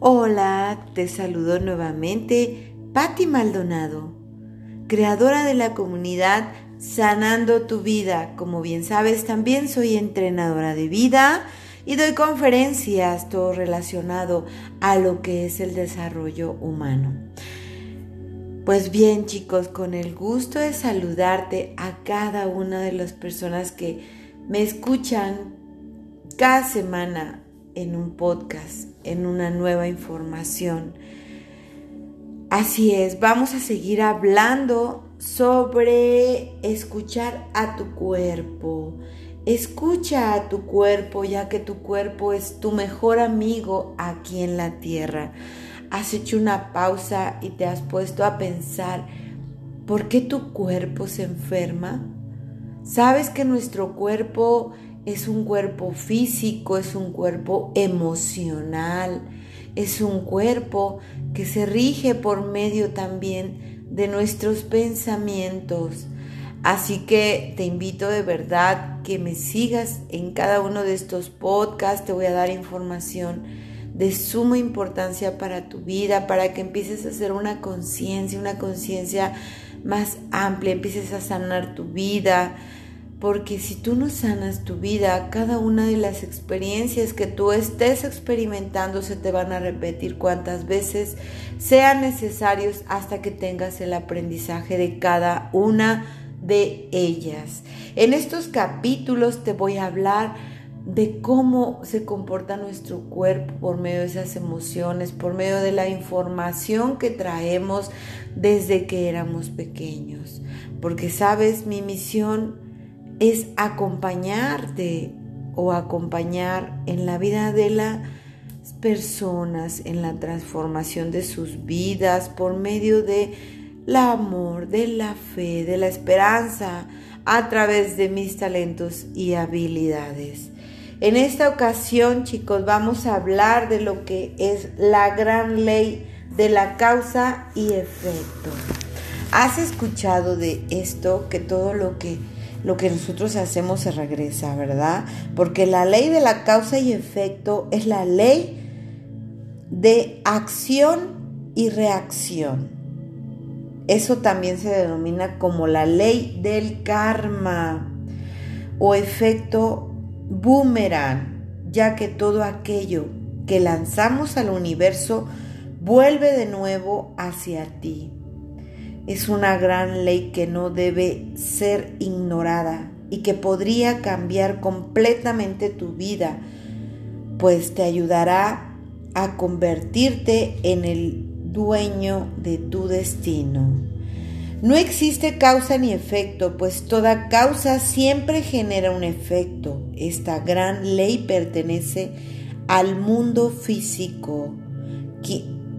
[0.00, 4.12] Hola, te saludo nuevamente Patti Maldonado,
[4.86, 8.36] creadora de la comunidad Sanando tu vida.
[8.36, 11.44] Como bien sabes, también soy entrenadora de vida
[11.84, 14.46] y doy conferencias, todo relacionado
[14.80, 17.12] a lo que es el desarrollo humano.
[18.64, 24.06] Pues bien chicos, con el gusto de saludarte a cada una de las personas que
[24.48, 25.56] me escuchan
[26.36, 27.42] cada semana
[27.74, 30.94] en un podcast, en una nueva información.
[32.50, 38.94] Así es, vamos a seguir hablando sobre escuchar a tu cuerpo.
[39.44, 44.80] Escucha a tu cuerpo ya que tu cuerpo es tu mejor amigo aquí en la
[44.80, 45.32] tierra.
[45.90, 49.06] Has hecho una pausa y te has puesto a pensar,
[49.86, 52.02] ¿por qué tu cuerpo se enferma?
[52.82, 54.72] ¿Sabes que nuestro cuerpo
[55.12, 59.22] es un cuerpo físico, es un cuerpo emocional,
[59.74, 60.98] es un cuerpo
[61.32, 66.06] que se rige por medio también de nuestros pensamientos.
[66.62, 72.04] Así que te invito de verdad que me sigas en cada uno de estos podcasts.
[72.04, 73.44] Te voy a dar información
[73.94, 79.34] de suma importancia para tu vida, para que empieces a hacer una conciencia, una conciencia
[79.84, 82.56] más amplia, empieces a sanar tu vida,
[83.20, 88.04] porque si tú no sanas tu vida, cada una de las experiencias que tú estés
[88.04, 91.16] experimentando se te van a repetir cuantas veces
[91.58, 96.06] sean necesarios hasta que tengas el aprendizaje de cada una
[96.42, 97.64] de ellas.
[97.96, 100.36] En estos capítulos te voy a hablar
[100.86, 105.88] de cómo se comporta nuestro cuerpo por medio de esas emociones, por medio de la
[105.88, 107.90] información que traemos
[108.36, 110.40] desde que éramos pequeños.
[110.80, 112.67] Porque sabes, mi misión
[113.20, 115.12] es acompañarte
[115.54, 117.98] o acompañar en la vida de las
[118.80, 123.34] personas, en la transformación de sus vidas por medio de
[123.86, 126.86] la amor, de la fe, de la esperanza,
[127.24, 130.50] a través de mis talentos y habilidades.
[131.00, 136.48] En esta ocasión, chicos, vamos a hablar de lo que es la gran ley de
[136.48, 138.50] la causa y efecto.
[139.30, 142.18] ¿Has escuchado de esto que todo lo que
[142.64, 145.04] lo que nosotros hacemos se regresa, ¿verdad?
[145.36, 148.58] Porque la ley de la causa y efecto es la ley
[149.70, 152.70] de acción y reacción.
[153.86, 157.92] Eso también se denomina como la ley del karma
[158.78, 159.90] o efecto
[160.28, 163.06] boomerang, ya que todo aquello
[163.46, 165.26] que lanzamos al universo
[165.80, 168.17] vuelve de nuevo hacia ti
[169.08, 175.94] es una gran ley que no debe ser ignorada y que podría cambiar completamente tu
[175.94, 176.38] vida,
[177.38, 178.76] pues te ayudará
[179.14, 183.70] a convertirte en el dueño de tu destino.
[184.60, 189.80] No existe causa ni efecto, pues toda causa siempre genera un efecto.
[189.96, 192.10] Esta gran ley pertenece
[192.66, 194.54] al mundo físico,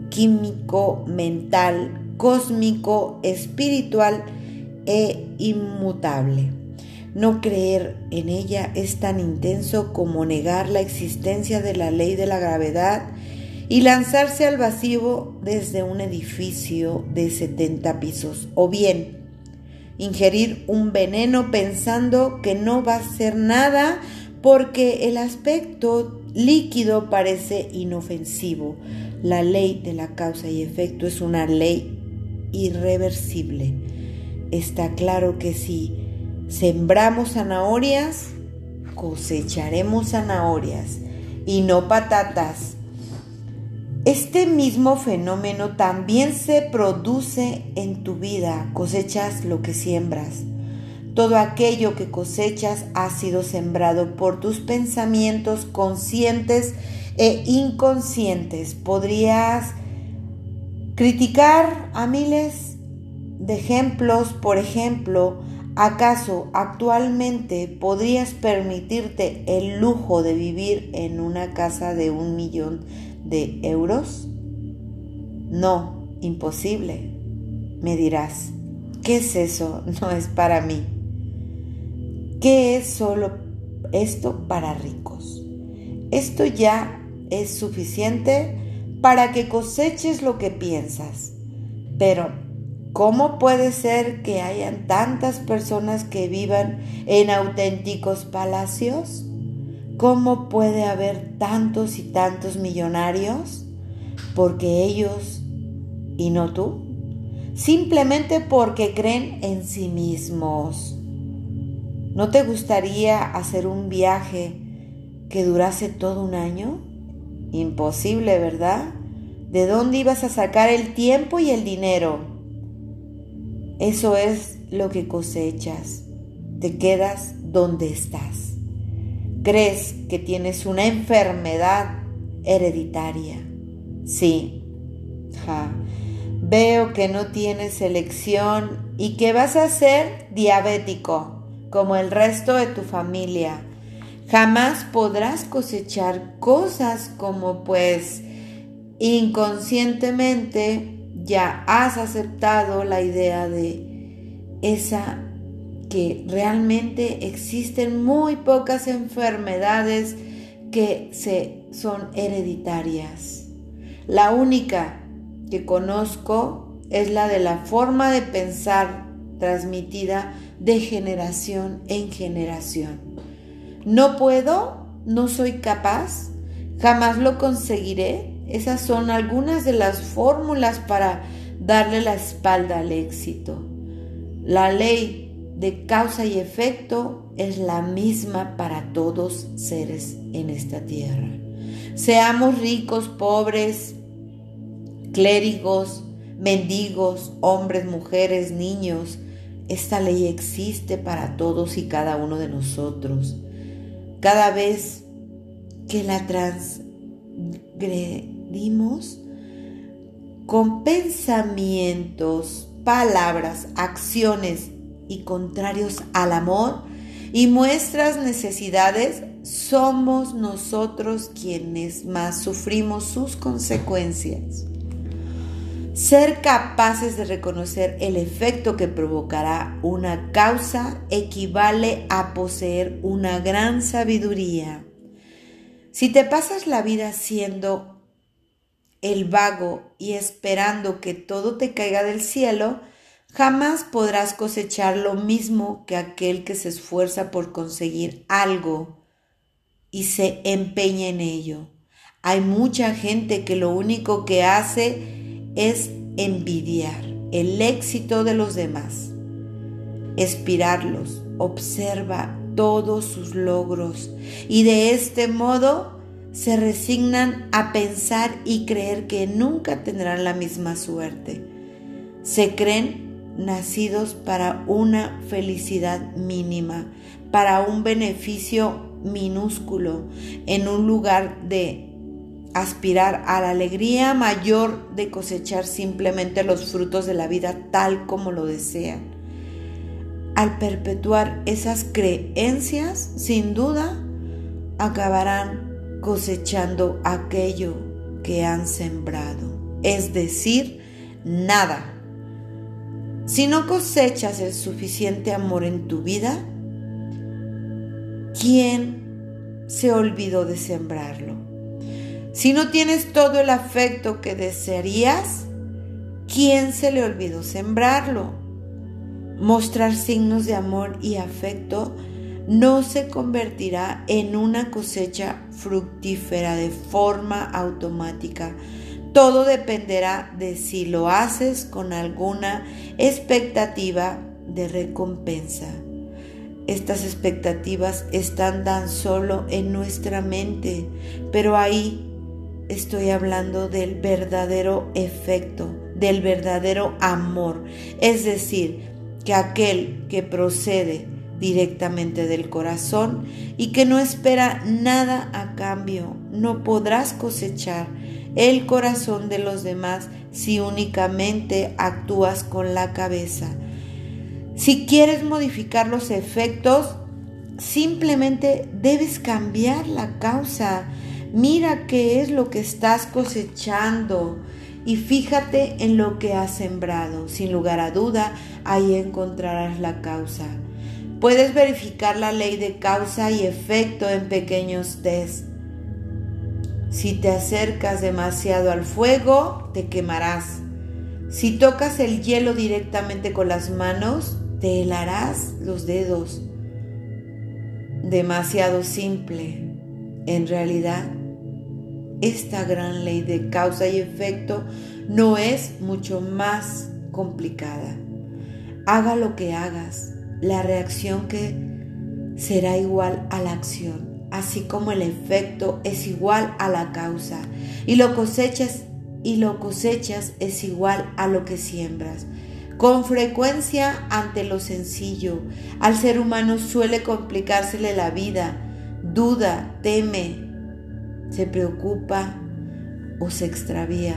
[0.10, 4.26] químico, mental, cósmico, espiritual
[4.86, 6.50] e inmutable.
[7.16, 12.26] No creer en ella es tan intenso como negar la existencia de la ley de
[12.26, 13.08] la gravedad
[13.70, 19.18] y lanzarse al vacío desde un edificio de 70 pisos, o bien
[19.98, 24.02] ingerir un veneno pensando que no va a ser nada
[24.42, 28.76] porque el aspecto líquido parece inofensivo.
[29.24, 31.99] La ley de la causa y efecto es una ley
[32.52, 33.74] irreversible.
[34.52, 35.96] Está claro que si
[36.48, 38.30] sembramos zanahorias,
[38.96, 41.00] cosecharemos zanahorias
[41.46, 42.76] y no patatas.
[44.06, 48.70] Este mismo fenómeno también se produce en tu vida.
[48.74, 50.44] Cosechas lo que siembras.
[51.16, 56.76] Todo aquello que cosechas ha sido sembrado por tus pensamientos conscientes
[57.18, 58.74] e inconscientes.
[58.74, 59.74] Podrías
[61.00, 62.76] Criticar a miles
[63.40, 65.40] de ejemplos, por ejemplo,
[65.78, 72.82] ¿acaso actualmente podrías permitirte el lujo de vivir en una casa de un millón
[73.24, 74.28] de euros?
[75.50, 77.14] No, imposible.
[77.82, 78.52] Me dirás,
[79.02, 79.86] ¿qué es eso?
[80.02, 80.84] No es para mí.
[82.42, 83.38] ¿Qué es solo
[83.94, 85.42] esto para ricos?
[86.12, 88.69] Esto ya es suficiente
[89.02, 91.34] para que coseches lo que piensas.
[91.98, 92.32] Pero,
[92.94, 99.26] ¿cómo puede ser que hayan tantas personas que vivan en auténticos palacios?
[99.98, 103.66] ¿Cómo puede haber tantos y tantos millonarios?
[104.36, 105.42] porque ellos
[106.18, 106.86] y no tú,
[107.56, 110.98] simplemente porque creen en sí mismos.
[112.14, 114.54] ¿No te gustaría hacer un viaje
[115.30, 116.80] que durase todo un año?
[117.52, 118.94] Imposible, ¿verdad?
[119.52, 122.20] ¿De dónde ibas a sacar el tiempo y el dinero?
[123.80, 126.04] Eso es lo que cosechas.
[126.60, 128.54] Te quedas donde estás.
[129.44, 132.04] Crees que tienes una enfermedad
[132.44, 133.38] hereditaria.
[134.06, 134.64] Sí.
[135.46, 135.72] Ja.
[136.42, 142.68] Veo que no tienes elección y que vas a ser diabético, como el resto de
[142.68, 143.62] tu familia.
[144.30, 148.22] Jamás podrás cosechar cosas como pues
[149.00, 153.88] inconscientemente ya has aceptado la idea de
[154.62, 155.24] esa
[155.90, 160.16] que realmente existen muy pocas enfermedades
[160.72, 163.48] que se, son hereditarias.
[164.06, 165.02] La única
[165.50, 169.08] que conozco es la de la forma de pensar
[169.40, 173.29] transmitida de generación en generación.
[173.86, 176.30] No puedo, no soy capaz,
[176.80, 178.34] jamás lo conseguiré.
[178.48, 181.24] Esas son algunas de las fórmulas para
[181.60, 183.58] darle la espalda al éxito.
[184.44, 191.30] La ley de causa y efecto es la misma para todos seres en esta tierra.
[191.96, 193.96] Seamos ricos, pobres,
[195.14, 196.04] clérigos,
[196.40, 199.20] mendigos, hombres, mujeres, niños,
[199.68, 203.36] esta ley existe para todos y cada uno de nosotros.
[204.20, 205.04] Cada vez
[205.88, 209.22] que la transgredimos
[210.46, 214.72] con pensamientos, palabras, acciones
[215.08, 216.84] y contrarios al amor
[217.32, 224.66] y nuestras necesidades, somos nosotros quienes más sufrimos sus consecuencias.
[226.00, 233.82] Ser capaces de reconocer el efecto que provocará una causa equivale a poseer una gran
[233.82, 234.86] sabiduría.
[235.92, 238.02] Si te pasas la vida siendo
[239.02, 242.80] el vago y esperando que todo te caiga del cielo,
[243.34, 249.04] jamás podrás cosechar lo mismo que aquel que se esfuerza por conseguir algo
[249.92, 251.68] y se empeña en ello.
[252.22, 255.19] Hay mucha gente que lo único que hace
[255.56, 259.12] es envidiar el éxito de los demás,
[260.18, 264.12] espirarlos, observa todos sus logros
[264.48, 266.00] y de este modo
[266.32, 271.44] se resignan a pensar y creer que nunca tendrán la misma suerte.
[272.24, 276.92] Se creen nacidos para una felicidad mínima,
[277.32, 280.04] para un beneficio minúsculo,
[280.46, 281.89] en un lugar de
[282.54, 288.32] aspirar a la alegría mayor de cosechar simplemente los frutos de la vida tal como
[288.32, 289.02] lo desean.
[290.36, 294.02] Al perpetuar esas creencias, sin duda,
[294.78, 297.76] acabarán cosechando aquello
[298.24, 300.82] que han sembrado, es decir,
[301.26, 301.94] nada.
[303.26, 306.44] Si no cosechas el suficiente amor en tu vida,
[308.40, 311.49] ¿quién se olvidó de sembrarlo?
[312.32, 315.46] Si no tienes todo el afecto que desearías,
[316.32, 318.34] ¿quién se le olvidó sembrarlo?
[319.40, 321.96] Mostrar signos de amor y afecto
[322.48, 328.56] no se convertirá en una cosecha fructífera de forma automática.
[329.14, 332.66] Todo dependerá de si lo haces con alguna
[332.98, 335.68] expectativa de recompensa.
[336.68, 340.88] Estas expectativas están tan solo en nuestra mente,
[341.32, 342.09] pero ahí
[342.70, 347.66] estoy hablando del verdadero efecto, del verdadero amor.
[348.00, 348.88] Es decir,
[349.26, 351.06] que aquel que procede
[351.40, 353.26] directamente del corazón
[353.58, 357.88] y que no espera nada a cambio, no podrás cosechar
[358.36, 363.50] el corazón de los demás si únicamente actúas con la cabeza.
[364.56, 366.96] Si quieres modificar los efectos,
[367.58, 370.86] simplemente debes cambiar la causa
[371.34, 374.40] Mira qué es lo que estás cosechando
[374.86, 377.28] y fíjate en lo que has sembrado.
[377.28, 378.34] Sin lugar a duda,
[378.64, 380.48] ahí encontrarás la causa.
[381.22, 385.46] Puedes verificar la ley de causa y efecto en pequeños test.
[386.90, 390.62] Si te acercas demasiado al fuego, te quemarás.
[391.30, 396.42] Si tocas el hielo directamente con las manos, te helarás los dedos.
[398.02, 399.70] Demasiado simple.
[400.26, 401.19] En realidad,
[402.22, 404.64] esta gran ley de causa y efecto
[405.08, 407.98] no es mucho más complicada.
[408.86, 411.56] Haga lo que hagas, la reacción que
[412.36, 417.42] será igual a la acción, así como el efecto es igual a la causa,
[417.86, 418.84] y lo cosechas
[419.24, 422.26] y lo cosechas es igual a lo que siembras.
[422.78, 425.42] Con frecuencia ante lo sencillo,
[425.82, 428.56] al ser humano suele complicársele la vida,
[429.04, 430.49] duda, teme,
[431.30, 432.36] se preocupa
[433.20, 434.16] o se extravía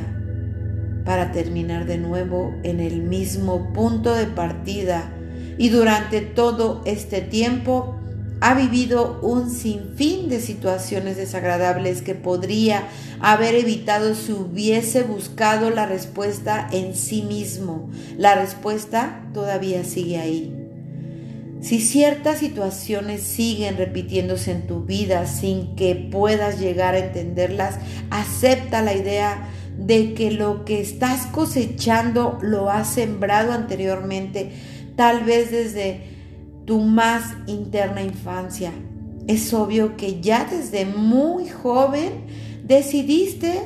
[1.05, 5.13] para terminar de nuevo en el mismo punto de partida
[5.59, 7.97] y durante todo este tiempo
[8.41, 12.89] ha vivido un sinfín de situaciones desagradables que podría
[13.21, 17.89] haber evitado si hubiese buscado la respuesta en sí mismo.
[18.19, 20.62] La respuesta todavía sigue ahí.
[21.63, 27.79] Si ciertas situaciones siguen repitiéndose en tu vida sin que puedas llegar a entenderlas,
[28.11, 34.51] acepta la idea de que lo que estás cosechando lo has sembrado anteriormente,
[34.97, 36.01] tal vez desde
[36.65, 38.73] tu más interna infancia.
[39.29, 42.25] Es obvio que ya desde muy joven
[42.65, 43.61] decidiste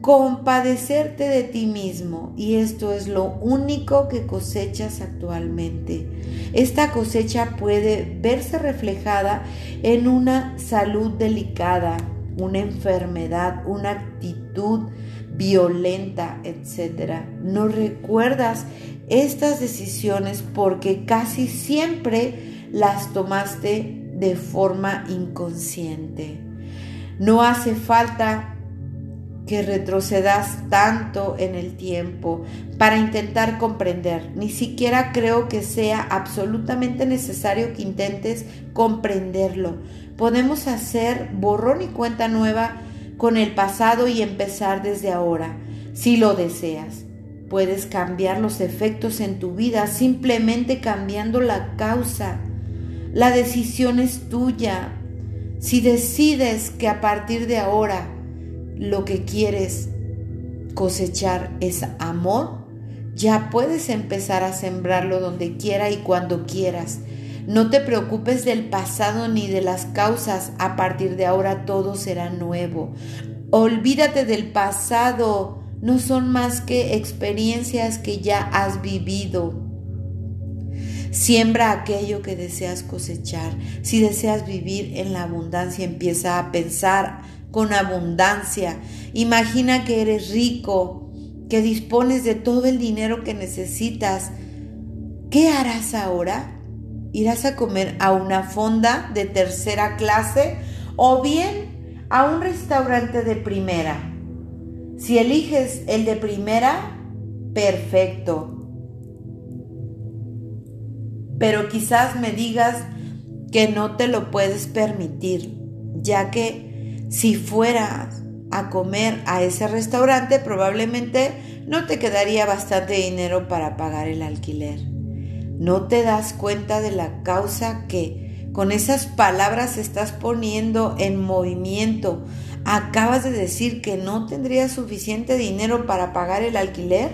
[0.00, 6.06] compadecerte de ti mismo y esto es lo único que cosechas actualmente.
[6.52, 9.44] Esta cosecha puede verse reflejada
[9.82, 11.96] en una salud delicada,
[12.36, 14.88] una enfermedad, una actitud
[15.36, 17.22] violenta, etc.
[17.42, 18.66] No recuerdas
[19.08, 26.38] estas decisiones porque casi siempre las tomaste de forma inconsciente.
[27.18, 28.56] No hace falta
[29.50, 32.44] que retrocedas tanto en el tiempo
[32.78, 34.30] para intentar comprender.
[34.36, 39.78] Ni siquiera creo que sea absolutamente necesario que intentes comprenderlo.
[40.16, 42.76] Podemos hacer borrón y cuenta nueva
[43.16, 45.56] con el pasado y empezar desde ahora,
[45.94, 47.06] si lo deseas.
[47.48, 52.38] Puedes cambiar los efectos en tu vida simplemente cambiando la causa.
[53.12, 54.92] La decisión es tuya.
[55.58, 58.06] Si decides que a partir de ahora
[58.80, 59.90] lo que quieres
[60.74, 62.66] cosechar es amor,
[63.14, 67.00] ya puedes empezar a sembrarlo donde quiera y cuando quieras.
[67.46, 70.52] No te preocupes del pasado ni de las causas.
[70.58, 72.94] A partir de ahora todo será nuevo.
[73.50, 75.62] Olvídate del pasado.
[75.82, 79.68] No son más que experiencias que ya has vivido.
[81.10, 83.52] Siembra aquello que deseas cosechar.
[83.82, 88.78] Si deseas vivir en la abundancia, empieza a pensar con abundancia.
[89.12, 91.10] Imagina que eres rico,
[91.48, 94.30] que dispones de todo el dinero que necesitas.
[95.30, 96.60] ¿Qué harás ahora?
[97.12, 100.56] ¿Irás a comer a una fonda de tercera clase
[100.96, 104.14] o bien a un restaurante de primera?
[104.98, 106.98] Si eliges el de primera,
[107.52, 108.56] perfecto.
[111.38, 112.84] Pero quizás me digas
[113.50, 115.58] que no te lo puedes permitir,
[115.96, 116.69] ya que
[117.10, 121.32] si fueras a comer a ese restaurante, probablemente
[121.66, 124.80] no te quedaría bastante dinero para pagar el alquiler.
[125.58, 132.24] No te das cuenta de la causa que con esas palabras estás poniendo en movimiento.
[132.64, 137.10] Acabas de decir que no tendrías suficiente dinero para pagar el alquiler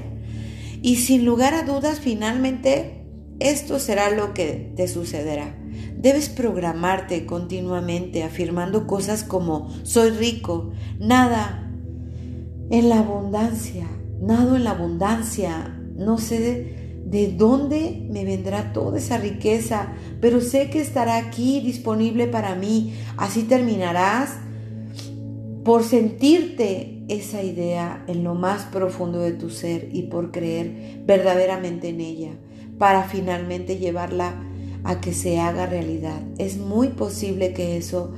[0.82, 3.02] y sin lugar a dudas finalmente
[3.40, 5.54] esto será lo que te sucederá.
[5.96, 11.72] Debes programarte continuamente afirmando cosas como soy rico, nada
[12.70, 13.88] en la abundancia,
[14.20, 20.40] nado en la abundancia, no sé de, de dónde me vendrá toda esa riqueza, pero
[20.40, 22.94] sé que estará aquí disponible para mí.
[23.16, 24.36] Así terminarás
[25.64, 31.88] por sentirte esa idea en lo más profundo de tu ser y por creer verdaderamente
[31.88, 32.32] en ella,
[32.78, 34.42] para finalmente llevarla
[34.86, 36.20] a que se haga realidad.
[36.38, 38.14] Es muy posible que eso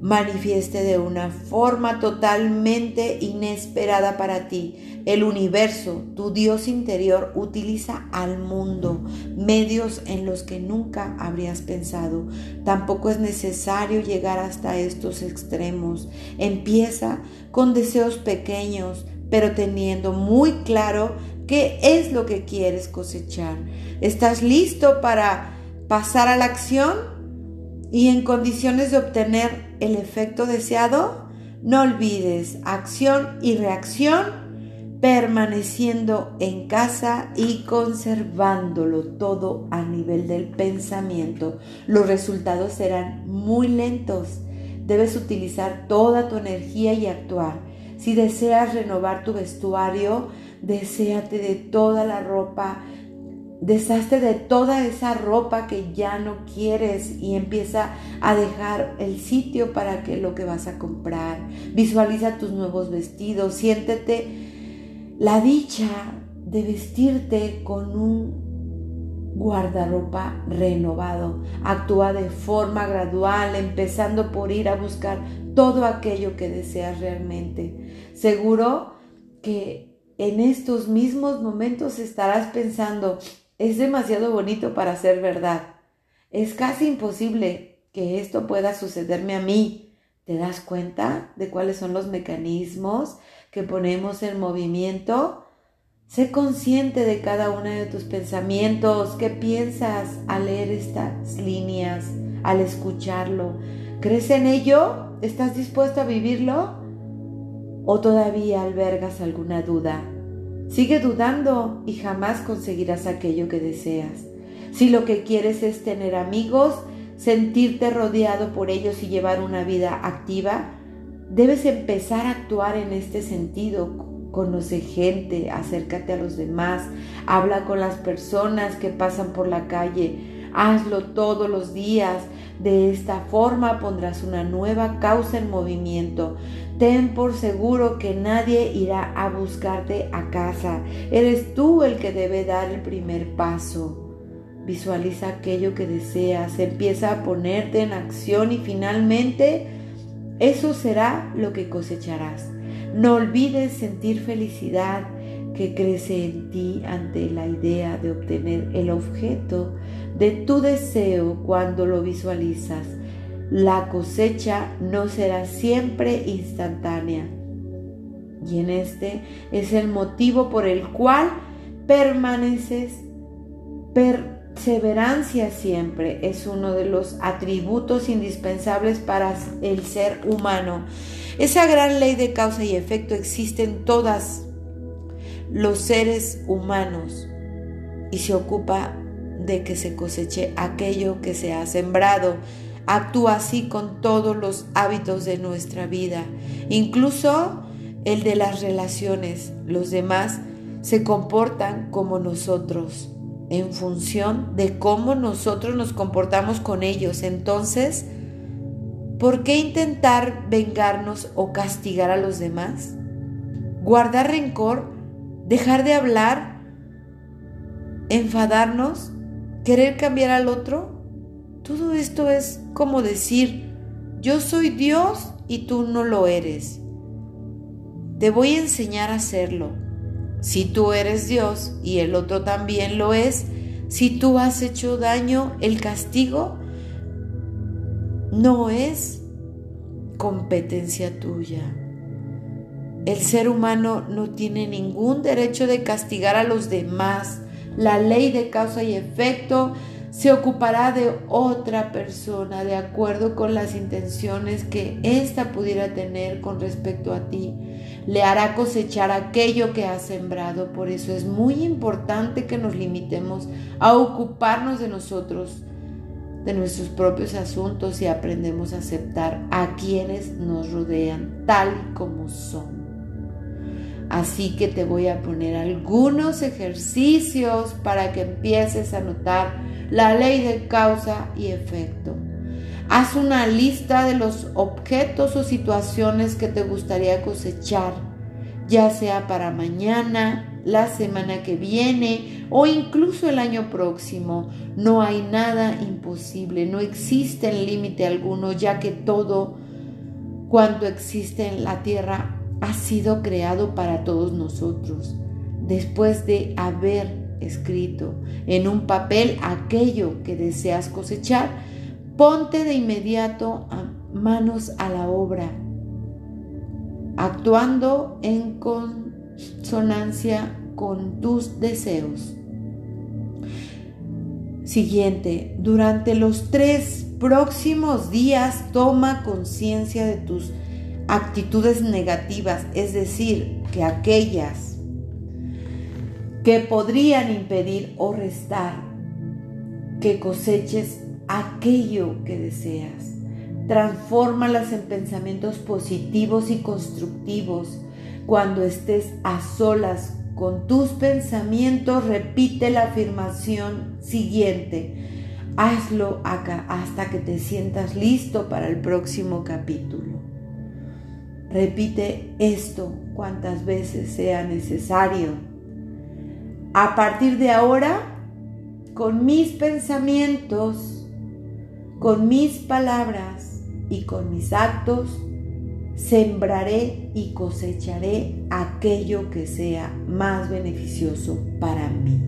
[0.00, 5.02] manifieste de una forma totalmente inesperada para ti.
[5.06, 9.00] El universo, tu Dios interior, utiliza al mundo,
[9.36, 12.26] medios en los que nunca habrías pensado.
[12.64, 16.08] Tampoco es necesario llegar hasta estos extremos.
[16.36, 21.14] Empieza con deseos pequeños, pero teniendo muy claro
[21.46, 23.56] qué es lo que quieres cosechar.
[24.00, 25.57] ¿Estás listo para
[25.88, 26.94] pasar a la acción
[27.90, 31.28] y en condiciones de obtener el efecto deseado,
[31.62, 34.48] no olvides acción y reacción
[35.00, 41.58] permaneciendo en casa y conservándolo todo a nivel del pensamiento.
[41.86, 44.40] Los resultados serán muy lentos.
[44.84, 47.60] Debes utilizar toda tu energía y actuar
[47.98, 50.28] Si deseas renovar tu vestuario,
[50.62, 52.78] deséate de toda la ropa
[53.60, 59.72] Deshazte de toda esa ropa que ya no quieres y empieza a dejar el sitio
[59.72, 61.38] para que lo que vas a comprar.
[61.74, 65.88] Visualiza tus nuevos vestidos, siéntete la dicha
[66.36, 68.48] de vestirte con un
[69.34, 71.42] guardarropa renovado.
[71.64, 75.18] Actúa de forma gradual, empezando por ir a buscar
[75.54, 78.12] todo aquello que deseas realmente.
[78.14, 78.94] Seguro
[79.42, 83.18] que en estos mismos momentos estarás pensando,
[83.58, 85.74] es demasiado bonito para ser verdad.
[86.30, 89.96] Es casi imposible que esto pueda sucederme a mí.
[90.24, 93.18] ¿Te das cuenta de cuáles son los mecanismos
[93.50, 95.44] que ponemos en movimiento?
[96.06, 99.16] Sé consciente de cada uno de tus pensamientos.
[99.18, 102.06] ¿Qué piensas al leer estas líneas,
[102.44, 103.58] al escucharlo?
[104.00, 105.16] ¿Crees en ello?
[105.20, 106.78] ¿Estás dispuesto a vivirlo?
[107.84, 110.02] ¿O todavía albergas alguna duda?
[110.68, 114.26] Sigue dudando y jamás conseguirás aquello que deseas.
[114.72, 116.74] Si lo que quieres es tener amigos,
[117.16, 120.70] sentirte rodeado por ellos y llevar una vida activa,
[121.30, 124.06] debes empezar a actuar en este sentido.
[124.30, 126.82] Conoce gente, acércate a los demás,
[127.26, 132.24] habla con las personas que pasan por la calle, hazlo todos los días.
[132.58, 136.36] De esta forma pondrás una nueva causa en movimiento.
[136.78, 140.80] Ten por seguro que nadie irá a buscarte a casa.
[141.10, 144.04] Eres tú el que debe dar el primer paso.
[144.66, 149.66] Visualiza aquello que deseas, empieza a ponerte en acción y finalmente
[150.40, 152.50] eso será lo que cosecharás.
[152.94, 155.04] No olvides sentir felicidad
[155.54, 159.74] que crece en ti ante la idea de obtener el objeto
[160.18, 162.86] de tu deseo cuando lo visualizas.
[163.50, 167.26] La cosecha no será siempre instantánea.
[168.46, 169.22] Y en este
[169.52, 171.30] es el motivo por el cual
[171.86, 172.92] permaneces.
[173.94, 180.84] Perseverancia siempre es uno de los atributos indispensables para el ser humano.
[181.38, 184.44] Esa gran ley de causa y efecto existe en todas
[185.50, 187.28] los seres humanos
[188.10, 188.92] y se ocupa
[189.38, 192.36] de que se coseche aquello que se ha sembrado.
[192.86, 196.24] Actúa así con todos los hábitos de nuestra vida,
[196.68, 197.62] incluso
[198.04, 199.52] el de las relaciones.
[199.66, 200.40] Los demás
[200.80, 203.10] se comportan como nosotros,
[203.50, 207.22] en función de cómo nosotros nos comportamos con ellos.
[207.22, 208.06] Entonces,
[209.18, 212.94] ¿por qué intentar vengarnos o castigar a los demás?
[213.82, 214.90] Guardar rencor,
[215.46, 216.62] dejar de hablar,
[218.08, 219.12] enfadarnos,
[219.68, 220.98] querer cambiar al otro
[221.62, 223.70] todo esto es como decir,
[224.18, 226.80] yo soy Dios y tú no lo eres.
[228.18, 229.72] Te voy a enseñar a hacerlo.
[230.40, 233.44] Si tú eres Dios y el otro también lo es,
[233.88, 236.58] si tú has hecho daño, el castigo
[238.32, 239.20] no es
[240.16, 241.76] competencia tuya.
[243.04, 247.42] El ser humano no tiene ningún derecho de castigar a los demás.
[247.78, 249.72] La ley de causa y efecto
[250.10, 256.58] se ocupará de otra persona de acuerdo con las intenciones que ésta pudiera tener con
[256.58, 257.54] respecto a ti.
[258.04, 260.72] Le hará cosechar aquello que ha sembrado.
[260.72, 265.62] Por eso es muy importante que nos limitemos a ocuparnos de nosotros,
[266.44, 272.77] de nuestros propios asuntos y aprendemos a aceptar a quienes nos rodean tal como son.
[274.10, 280.42] Así que te voy a poner algunos ejercicios para que empieces a notar la ley
[280.42, 282.16] de causa y efecto.
[282.88, 287.92] Haz una lista de los objetos o situaciones que te gustaría cosechar,
[288.66, 294.48] ya sea para mañana, la semana que viene o incluso el año próximo.
[294.76, 299.58] No hay nada imposible, no existe límite alguno, ya que todo
[300.48, 305.16] cuanto existe en la tierra ha sido creado para todos nosotros.
[305.66, 308.14] Después de haber escrito
[308.46, 311.48] en un papel aquello que deseas cosechar,
[312.16, 315.50] ponte de inmediato a manos a la obra,
[317.16, 322.34] actuando en consonancia con tus deseos.
[324.64, 330.52] Siguiente, durante los tres próximos días toma conciencia de tus
[331.08, 334.76] actitudes negativas, es decir, que aquellas
[336.44, 338.74] que podrían impedir o restar
[340.00, 343.14] que coseches aquello que deseas.
[343.66, 347.80] Transfórmalas en pensamientos positivos y constructivos.
[348.26, 354.94] Cuando estés a solas con tus pensamientos, repite la afirmación siguiente.
[355.56, 360.07] Hazlo acá hasta que te sientas listo para el próximo capítulo.
[361.50, 365.30] Repite esto cuantas veces sea necesario.
[366.74, 368.00] A partir de ahora,
[368.92, 371.06] con mis pensamientos,
[371.98, 375.18] con mis palabras y con mis actos,
[375.94, 382.20] sembraré y cosecharé aquello que sea más beneficioso para mí.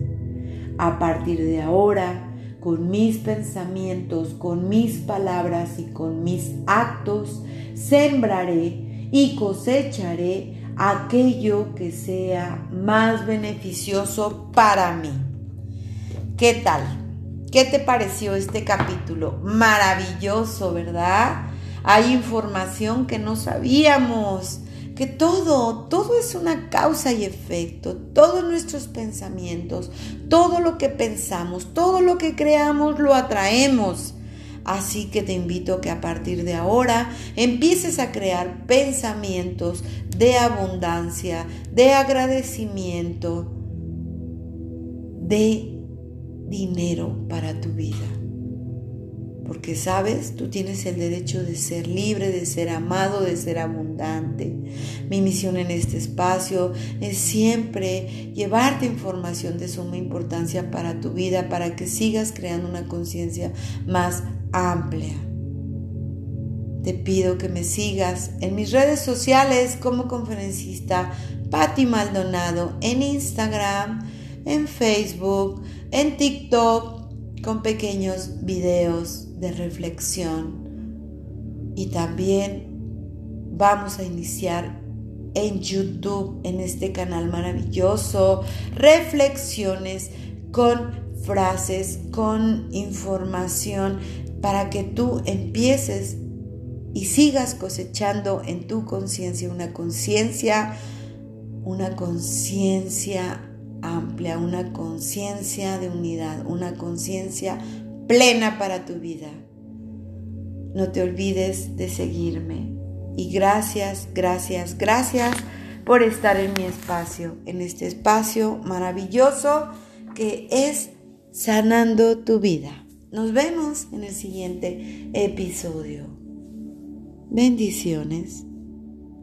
[0.79, 7.43] A partir de ahora, con mis pensamientos, con mis palabras y con mis actos,
[7.75, 15.11] sembraré y cosecharé aquello que sea más beneficioso para mí.
[16.37, 16.81] ¿Qué tal?
[17.51, 19.39] ¿Qué te pareció este capítulo?
[19.43, 21.47] Maravilloso, ¿verdad?
[21.83, 24.61] Hay información que no sabíamos,
[24.95, 29.91] que todo, todo es una causa y efecto, todos nuestros pensamientos,
[30.29, 34.13] todo lo que pensamos, todo lo que creamos lo atraemos.
[34.63, 39.83] Así que te invito que a partir de ahora empieces a crear pensamientos
[40.17, 43.51] de abundancia, de agradecimiento,
[45.21, 45.79] de
[46.47, 48.21] dinero para tu vida
[49.51, 54.55] porque sabes, tú tienes el derecho de ser libre, de ser amado, de ser abundante.
[55.09, 56.71] Mi misión en este espacio
[57.01, 62.87] es siempre llevarte información de suma importancia para tu vida, para que sigas creando una
[62.87, 63.51] conciencia
[63.85, 65.15] más amplia.
[66.83, 71.11] Te pido que me sigas en mis redes sociales como conferencista
[71.51, 74.09] Patti Maldonado en Instagram,
[74.45, 75.61] en Facebook,
[75.91, 77.01] en TikTok
[77.43, 81.73] con pequeños videos de reflexión.
[81.75, 82.67] Y también
[83.51, 84.81] vamos a iniciar
[85.33, 88.43] en YouTube, en este canal maravilloso,
[88.75, 90.11] reflexiones
[90.51, 90.91] con
[91.23, 93.99] frases, con información,
[94.41, 96.17] para que tú empieces
[96.93, 100.75] y sigas cosechando en tu conciencia una conciencia,
[101.63, 103.47] una conciencia
[103.81, 107.59] amplia, una conciencia de unidad, una conciencia
[108.07, 109.29] plena para tu vida.
[110.73, 112.75] No te olvides de seguirme.
[113.17, 115.35] Y gracias, gracias, gracias
[115.85, 119.69] por estar en mi espacio, en este espacio maravilloso
[120.15, 120.91] que es
[121.31, 122.85] sanando tu vida.
[123.11, 126.05] Nos vemos en el siguiente episodio.
[127.29, 128.45] Bendiciones.